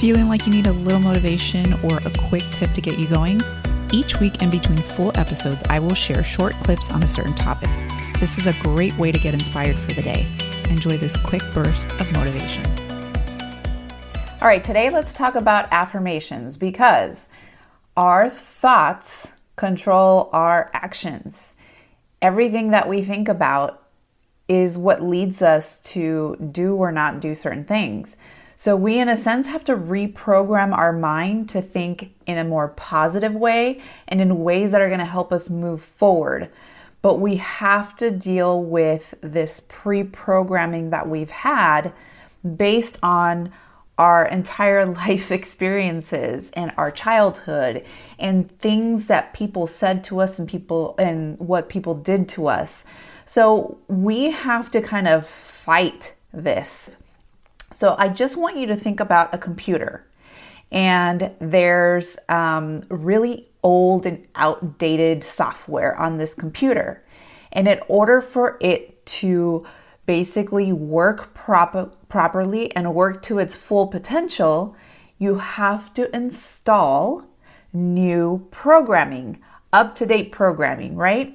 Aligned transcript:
Feeling 0.00 0.28
like 0.28 0.44
you 0.44 0.52
need 0.52 0.66
a 0.66 0.72
little 0.72 1.00
motivation 1.00 1.72
or 1.74 1.98
a 1.98 2.10
quick 2.28 2.42
tip 2.52 2.72
to 2.72 2.80
get 2.80 2.98
you 2.98 3.06
going? 3.06 3.40
Each 3.92 4.18
week, 4.18 4.42
in 4.42 4.50
between 4.50 4.78
full 4.78 5.16
episodes, 5.16 5.62
I 5.70 5.78
will 5.78 5.94
share 5.94 6.24
short 6.24 6.52
clips 6.54 6.90
on 6.90 7.04
a 7.04 7.08
certain 7.08 7.32
topic. 7.34 7.70
This 8.18 8.36
is 8.36 8.48
a 8.48 8.52
great 8.54 8.94
way 8.98 9.12
to 9.12 9.18
get 9.18 9.34
inspired 9.34 9.76
for 9.76 9.92
the 9.92 10.02
day. 10.02 10.26
Enjoy 10.68 10.98
this 10.98 11.16
quick 11.16 11.42
burst 11.54 11.88
of 12.00 12.10
motivation. 12.12 12.66
All 14.42 14.48
right, 14.48 14.64
today 14.64 14.90
let's 14.90 15.14
talk 15.14 15.36
about 15.36 15.68
affirmations 15.70 16.56
because 16.56 17.28
our 17.96 18.28
thoughts 18.28 19.34
control 19.54 20.28
our 20.32 20.70
actions. 20.74 21.54
Everything 22.20 22.72
that 22.72 22.88
we 22.88 23.02
think 23.02 23.28
about 23.28 23.80
is 24.48 24.76
what 24.76 25.02
leads 25.02 25.40
us 25.40 25.78
to 25.80 26.36
do 26.50 26.74
or 26.74 26.90
not 26.90 27.20
do 27.20 27.32
certain 27.34 27.64
things. 27.64 28.16
So, 28.56 28.76
we, 28.76 28.98
in 28.98 29.08
a 29.08 29.16
sense, 29.16 29.46
have 29.46 29.64
to 29.64 29.76
reprogram 29.76 30.76
our 30.76 30.92
mind 30.92 31.48
to 31.50 31.62
think 31.62 32.14
in 32.26 32.38
a 32.38 32.44
more 32.44 32.68
positive 32.68 33.34
way 33.34 33.80
and 34.08 34.20
in 34.20 34.42
ways 34.44 34.70
that 34.70 34.80
are 34.80 34.88
going 34.88 35.00
to 35.00 35.04
help 35.04 35.32
us 35.32 35.50
move 35.50 35.82
forward. 35.82 36.50
But 37.02 37.20
we 37.20 37.36
have 37.36 37.94
to 37.96 38.10
deal 38.10 38.62
with 38.62 39.14
this 39.20 39.60
pre 39.68 40.04
programming 40.04 40.90
that 40.90 41.08
we've 41.08 41.30
had 41.30 41.92
based 42.56 42.98
on 43.02 43.52
our 43.98 44.26
entire 44.26 44.86
life 45.06 45.30
experiences 45.30 46.50
and 46.54 46.72
our 46.76 46.90
childhood 46.90 47.84
and 48.18 48.50
things 48.58 49.06
that 49.08 49.34
people 49.34 49.66
said 49.66 50.04
to 50.04 50.20
us 50.20 50.38
and 50.38 50.48
people 50.48 50.94
and 50.98 51.38
what 51.38 51.68
people 51.68 51.94
did 51.94 52.28
to 52.30 52.46
us. 52.46 52.84
So 53.24 53.78
we 53.88 54.30
have 54.30 54.70
to 54.72 54.80
kind 54.80 55.08
of 55.08 55.26
fight 55.26 56.14
this. 56.32 56.90
So 57.74 57.96
I 57.98 58.08
just 58.08 58.36
want 58.36 58.56
you 58.56 58.66
to 58.68 58.76
think 58.76 59.00
about 59.00 59.34
a 59.34 59.38
computer, 59.38 60.06
and 60.70 61.32
there's 61.40 62.16
um, 62.28 62.84
really 62.88 63.48
old 63.64 64.06
and 64.06 64.24
outdated 64.36 65.24
software 65.24 65.98
on 65.98 66.18
this 66.18 66.34
computer. 66.34 67.04
And 67.50 67.66
in 67.66 67.80
order 67.88 68.20
for 68.20 68.58
it 68.60 69.04
to 69.06 69.66
basically 70.06 70.72
work 70.72 71.34
proper, 71.34 71.86
properly 72.08 72.74
and 72.76 72.94
work 72.94 73.22
to 73.22 73.40
its 73.40 73.56
full 73.56 73.88
potential, 73.88 74.76
you 75.18 75.36
have 75.36 75.92
to 75.94 76.14
install 76.14 77.24
new 77.72 78.46
programming, 78.52 79.40
up 79.72 79.96
to 79.96 80.06
date 80.06 80.30
programming, 80.30 80.94
right? 80.94 81.34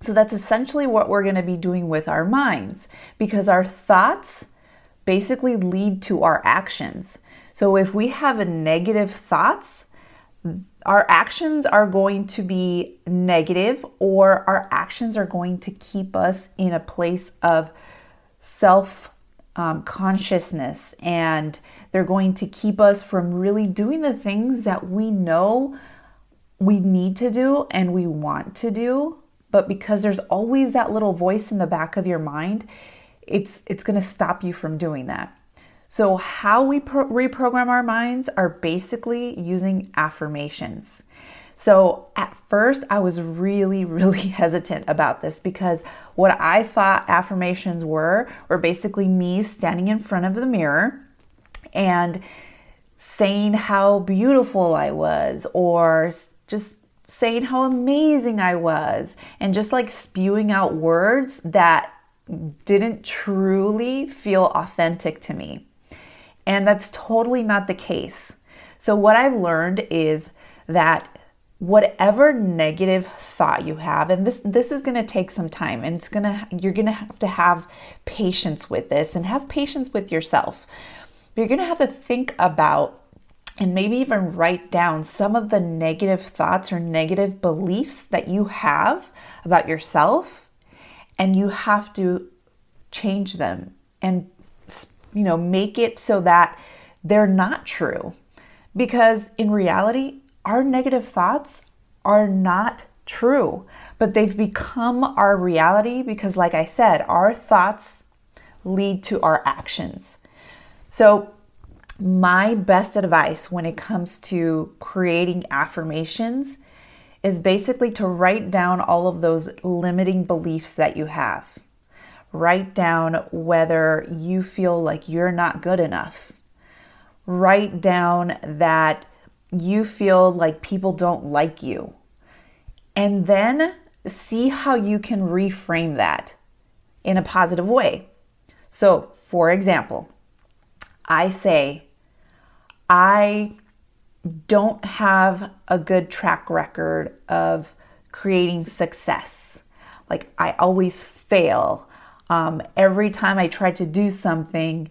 So 0.00 0.12
that's 0.12 0.32
essentially 0.32 0.86
what 0.86 1.08
we're 1.08 1.24
going 1.24 1.34
to 1.34 1.42
be 1.42 1.56
doing 1.56 1.88
with 1.88 2.06
our 2.06 2.24
minds 2.24 2.86
because 3.18 3.48
our 3.48 3.64
thoughts 3.64 4.46
basically 5.04 5.56
lead 5.56 6.02
to 6.02 6.22
our 6.22 6.40
actions. 6.44 7.18
So 7.52 7.76
if 7.76 7.94
we 7.94 8.08
have 8.08 8.46
negative 8.46 9.10
thoughts, 9.10 9.86
our 10.84 11.06
actions 11.08 11.64
are 11.66 11.86
going 11.86 12.26
to 12.26 12.42
be 12.42 12.98
negative 13.06 13.84
or 13.98 14.48
our 14.48 14.68
actions 14.70 15.16
are 15.16 15.26
going 15.26 15.58
to 15.58 15.70
keep 15.70 16.14
us 16.14 16.50
in 16.58 16.72
a 16.72 16.80
place 16.80 17.32
of 17.42 17.70
self 18.40 19.10
um, 19.56 19.82
consciousness 19.84 20.94
and 21.00 21.58
they're 21.92 22.04
going 22.04 22.34
to 22.34 22.46
keep 22.46 22.80
us 22.80 23.02
from 23.02 23.32
really 23.32 23.66
doing 23.66 24.02
the 24.02 24.12
things 24.12 24.64
that 24.64 24.88
we 24.88 25.10
know 25.10 25.78
we 26.58 26.80
need 26.80 27.16
to 27.16 27.30
do 27.30 27.66
and 27.70 27.94
we 27.94 28.06
want 28.06 28.54
to 28.56 28.70
do 28.70 29.22
but 29.50 29.68
because 29.68 30.02
there's 30.02 30.18
always 30.18 30.72
that 30.72 30.90
little 30.90 31.12
voice 31.12 31.52
in 31.52 31.58
the 31.58 31.66
back 31.66 31.96
of 31.96 32.06
your 32.06 32.18
mind 32.18 32.66
it's 33.26 33.62
it's 33.66 33.84
going 33.84 34.00
to 34.00 34.06
stop 34.06 34.42
you 34.42 34.52
from 34.52 34.78
doing 34.78 35.06
that. 35.06 35.36
So 35.88 36.16
how 36.16 36.64
we 36.64 36.80
pro- 36.80 37.08
reprogram 37.08 37.68
our 37.68 37.82
minds 37.82 38.28
are 38.36 38.48
basically 38.48 39.38
using 39.38 39.92
affirmations. 39.96 41.02
So 41.56 42.08
at 42.16 42.36
first 42.48 42.84
I 42.90 42.98
was 42.98 43.20
really 43.20 43.84
really 44.00 44.28
hesitant 44.28 44.84
about 44.88 45.22
this 45.22 45.40
because 45.40 45.82
what 46.14 46.38
I 46.40 46.62
thought 46.62 47.04
affirmations 47.08 47.84
were 47.84 48.28
were 48.48 48.58
basically 48.58 49.08
me 49.08 49.42
standing 49.42 49.88
in 49.88 49.98
front 49.98 50.26
of 50.26 50.34
the 50.34 50.46
mirror 50.46 51.00
and 51.72 52.20
saying 52.96 53.54
how 53.54 54.00
beautiful 54.00 54.74
I 54.74 54.90
was 54.90 55.46
or 55.52 56.12
just 56.46 56.74
saying 57.06 57.44
how 57.44 57.64
amazing 57.64 58.40
I 58.40 58.56
was 58.56 59.14
and 59.38 59.54
just 59.54 59.72
like 59.72 59.90
spewing 59.90 60.50
out 60.50 60.74
words 60.74 61.40
that 61.44 61.92
didn't 62.64 63.04
truly 63.04 64.06
feel 64.06 64.46
authentic 64.46 65.20
to 65.22 65.34
me. 65.34 65.66
And 66.46 66.66
that's 66.66 66.90
totally 66.92 67.42
not 67.42 67.66
the 67.66 67.74
case. 67.74 68.36
So, 68.78 68.94
what 68.94 69.16
I've 69.16 69.34
learned 69.34 69.86
is 69.90 70.30
that 70.66 71.08
whatever 71.58 72.32
negative 72.32 73.06
thought 73.18 73.64
you 73.64 73.76
have 73.76 74.10
and 74.10 74.26
this 74.26 74.40
this 74.44 74.70
is 74.72 74.82
going 74.82 74.96
to 74.96 75.04
take 75.04 75.30
some 75.30 75.48
time 75.48 75.84
and 75.84 75.96
it's 75.96 76.08
going 76.08 76.24
to 76.24 76.46
you're 76.50 76.72
going 76.72 76.84
to 76.84 76.92
have 76.92 77.18
to 77.18 77.26
have 77.26 77.66
patience 78.04 78.68
with 78.68 78.90
this 78.90 79.14
and 79.14 79.24
have 79.24 79.48
patience 79.48 79.92
with 79.92 80.10
yourself. 80.12 80.66
You're 81.36 81.46
going 81.46 81.60
to 81.60 81.64
have 81.64 81.78
to 81.78 81.86
think 81.86 82.34
about 82.38 83.00
and 83.56 83.74
maybe 83.74 83.96
even 83.96 84.34
write 84.34 84.70
down 84.70 85.04
some 85.04 85.36
of 85.36 85.50
the 85.50 85.60
negative 85.60 86.22
thoughts 86.22 86.72
or 86.72 86.80
negative 86.80 87.40
beliefs 87.40 88.02
that 88.04 88.28
you 88.28 88.46
have 88.46 89.10
about 89.44 89.68
yourself 89.68 90.48
and 91.18 91.36
you 91.36 91.48
have 91.48 91.92
to 91.94 92.28
change 92.90 93.34
them 93.34 93.74
and 94.02 94.30
you 95.12 95.22
know 95.22 95.36
make 95.36 95.78
it 95.78 95.98
so 95.98 96.20
that 96.20 96.58
they're 97.02 97.26
not 97.26 97.66
true. 97.66 98.14
Because 98.76 99.30
in 99.38 99.50
reality 99.50 100.20
our 100.44 100.62
negative 100.62 101.08
thoughts 101.08 101.62
are 102.04 102.28
not 102.28 102.86
true 103.06 103.66
but 103.98 104.14
they've 104.14 104.36
become 104.36 105.04
our 105.04 105.36
reality 105.36 106.02
because 106.02 106.36
like 106.36 106.54
i 106.54 106.64
said 106.64 107.02
our 107.02 107.34
thoughts 107.34 108.02
lead 108.64 109.02
to 109.04 109.20
our 109.20 109.42
actions. 109.44 110.18
So 110.88 111.30
my 112.00 112.54
best 112.54 112.96
advice 112.96 113.50
when 113.50 113.66
it 113.66 113.76
comes 113.76 114.18
to 114.18 114.74
creating 114.80 115.44
affirmations 115.50 116.58
is 117.24 117.38
basically 117.38 117.90
to 117.90 118.06
write 118.06 118.50
down 118.50 118.82
all 118.82 119.08
of 119.08 119.22
those 119.22 119.48
limiting 119.64 120.24
beliefs 120.24 120.74
that 120.74 120.94
you 120.94 121.06
have. 121.06 121.58
Write 122.32 122.74
down 122.74 123.24
whether 123.32 124.06
you 124.12 124.42
feel 124.42 124.80
like 124.82 125.08
you're 125.08 125.32
not 125.32 125.62
good 125.62 125.80
enough. 125.80 126.32
Write 127.24 127.80
down 127.80 128.36
that 128.42 129.06
you 129.50 129.86
feel 129.86 130.30
like 130.30 130.60
people 130.60 130.92
don't 130.92 131.24
like 131.24 131.62
you. 131.62 131.94
And 132.94 133.26
then 133.26 133.74
see 134.06 134.50
how 134.50 134.74
you 134.74 134.98
can 134.98 135.20
reframe 135.20 135.96
that 135.96 136.34
in 137.02 137.16
a 137.16 137.22
positive 137.22 137.68
way. 137.68 138.08
So, 138.68 139.12
for 139.22 139.50
example, 139.50 140.10
I 141.06 141.30
say, 141.30 141.84
I 142.90 143.54
don't 144.46 144.84
have 144.84 145.50
a 145.68 145.78
good 145.78 146.10
track 146.10 146.48
record 146.48 147.14
of 147.28 147.74
creating 148.12 148.64
success. 148.64 149.58
Like 150.08 150.32
I 150.38 150.52
always 150.58 151.04
fail. 151.04 151.88
Um, 152.30 152.62
every 152.76 153.10
time 153.10 153.38
I 153.38 153.48
try 153.48 153.70
to 153.72 153.84
do 153.84 154.10
something, 154.10 154.88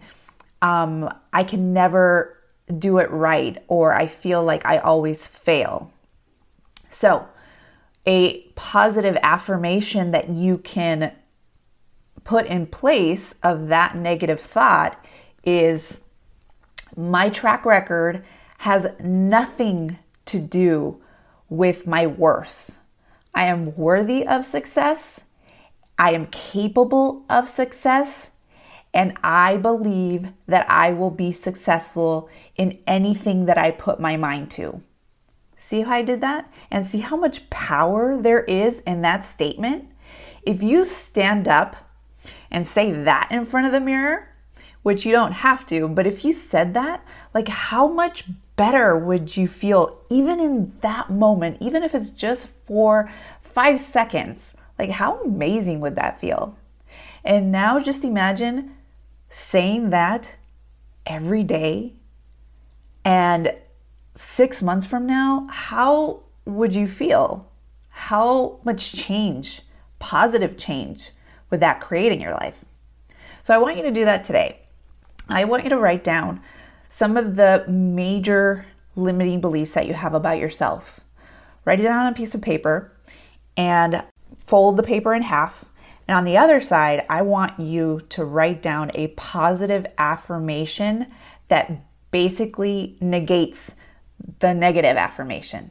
um, 0.62 1.12
I 1.32 1.44
can 1.44 1.72
never 1.72 2.38
do 2.78 2.98
it 2.98 3.10
right, 3.10 3.62
or 3.68 3.92
I 3.92 4.06
feel 4.06 4.42
like 4.42 4.64
I 4.64 4.78
always 4.78 5.26
fail. 5.26 5.92
So, 6.88 7.28
a 8.06 8.40
positive 8.54 9.16
affirmation 9.22 10.12
that 10.12 10.30
you 10.30 10.58
can 10.58 11.12
put 12.22 12.46
in 12.46 12.66
place 12.66 13.34
of 13.42 13.68
that 13.68 13.96
negative 13.96 14.40
thought 14.40 15.04
is 15.42 16.00
my 16.96 17.28
track 17.28 17.66
record 17.66 18.24
has 18.64 18.86
nothing 18.98 19.98
to 20.24 20.40
do 20.40 20.98
with 21.50 21.86
my 21.86 22.06
worth. 22.06 22.78
I 23.34 23.44
am 23.44 23.76
worthy 23.76 24.26
of 24.26 24.46
success. 24.46 25.20
I 25.98 26.12
am 26.12 26.28
capable 26.28 27.26
of 27.28 27.46
success. 27.46 28.30
And 28.94 29.18
I 29.22 29.58
believe 29.58 30.28
that 30.46 30.64
I 30.70 30.92
will 30.92 31.10
be 31.10 31.30
successful 31.30 32.30
in 32.56 32.78
anything 32.86 33.44
that 33.44 33.58
I 33.58 33.70
put 33.70 34.00
my 34.00 34.16
mind 34.16 34.50
to. 34.52 34.80
See 35.58 35.82
how 35.82 35.92
I 35.92 36.02
did 36.02 36.22
that? 36.22 36.50
And 36.70 36.86
see 36.86 37.00
how 37.00 37.18
much 37.18 37.50
power 37.50 38.16
there 38.16 38.44
is 38.44 38.78
in 38.86 39.02
that 39.02 39.26
statement? 39.26 39.90
If 40.42 40.62
you 40.62 40.86
stand 40.86 41.48
up 41.48 41.76
and 42.50 42.66
say 42.66 42.92
that 42.92 43.28
in 43.30 43.44
front 43.44 43.66
of 43.66 43.72
the 43.72 43.80
mirror, 43.80 44.33
which 44.84 45.04
you 45.04 45.10
don't 45.10 45.32
have 45.32 45.66
to, 45.66 45.88
but 45.88 46.06
if 46.06 46.24
you 46.24 46.32
said 46.32 46.74
that, 46.74 47.04
like 47.34 47.48
how 47.48 47.88
much 47.88 48.24
better 48.54 48.96
would 48.96 49.36
you 49.36 49.48
feel 49.48 49.98
even 50.08 50.38
in 50.38 50.72
that 50.82 51.10
moment, 51.10 51.56
even 51.60 51.82
if 51.82 51.92
it's 51.94 52.10
just 52.10 52.46
for 52.66 53.10
five 53.42 53.80
seconds? 53.80 54.54
Like, 54.78 54.90
how 54.90 55.20
amazing 55.22 55.80
would 55.80 55.96
that 55.96 56.20
feel? 56.20 56.56
And 57.24 57.50
now 57.50 57.80
just 57.80 58.04
imagine 58.04 58.76
saying 59.28 59.90
that 59.90 60.36
every 61.06 61.42
day 61.42 61.94
And 63.04 63.54
six 64.14 64.62
months 64.62 64.86
from 64.86 65.06
now, 65.06 65.46
how 65.50 66.20
would 66.46 66.74
you 66.74 66.88
feel? 66.88 67.50
How 67.90 68.60
much 68.64 68.92
change, 68.92 69.62
positive 69.98 70.56
change, 70.56 71.10
would 71.50 71.60
that 71.60 71.80
create 71.80 72.12
in 72.12 72.20
your 72.20 72.32
life? 72.32 72.58
So 73.42 73.54
I 73.54 73.58
want 73.58 73.76
you 73.76 73.82
to 73.82 73.90
do 73.90 74.06
that 74.06 74.24
today. 74.24 74.60
I 75.28 75.44
want 75.44 75.64
you 75.64 75.70
to 75.70 75.78
write 75.78 76.04
down 76.04 76.40
some 76.88 77.16
of 77.16 77.36
the 77.36 77.64
major 77.68 78.66
limiting 78.96 79.40
beliefs 79.40 79.74
that 79.74 79.86
you 79.86 79.94
have 79.94 80.14
about 80.14 80.38
yourself. 80.38 81.00
Write 81.64 81.80
it 81.80 81.84
down 81.84 82.06
on 82.06 82.12
a 82.12 82.16
piece 82.16 82.34
of 82.34 82.42
paper 82.42 82.92
and 83.56 84.04
fold 84.40 84.76
the 84.76 84.82
paper 84.82 85.14
in 85.14 85.22
half. 85.22 85.64
And 86.06 86.16
on 86.16 86.24
the 86.24 86.36
other 86.36 86.60
side, 86.60 87.06
I 87.08 87.22
want 87.22 87.58
you 87.58 88.02
to 88.10 88.24
write 88.24 88.62
down 88.62 88.90
a 88.94 89.08
positive 89.08 89.86
affirmation 89.96 91.06
that 91.48 91.72
basically 92.10 92.96
negates 93.00 93.72
the 94.40 94.54
negative 94.54 94.96
affirmation. 94.96 95.70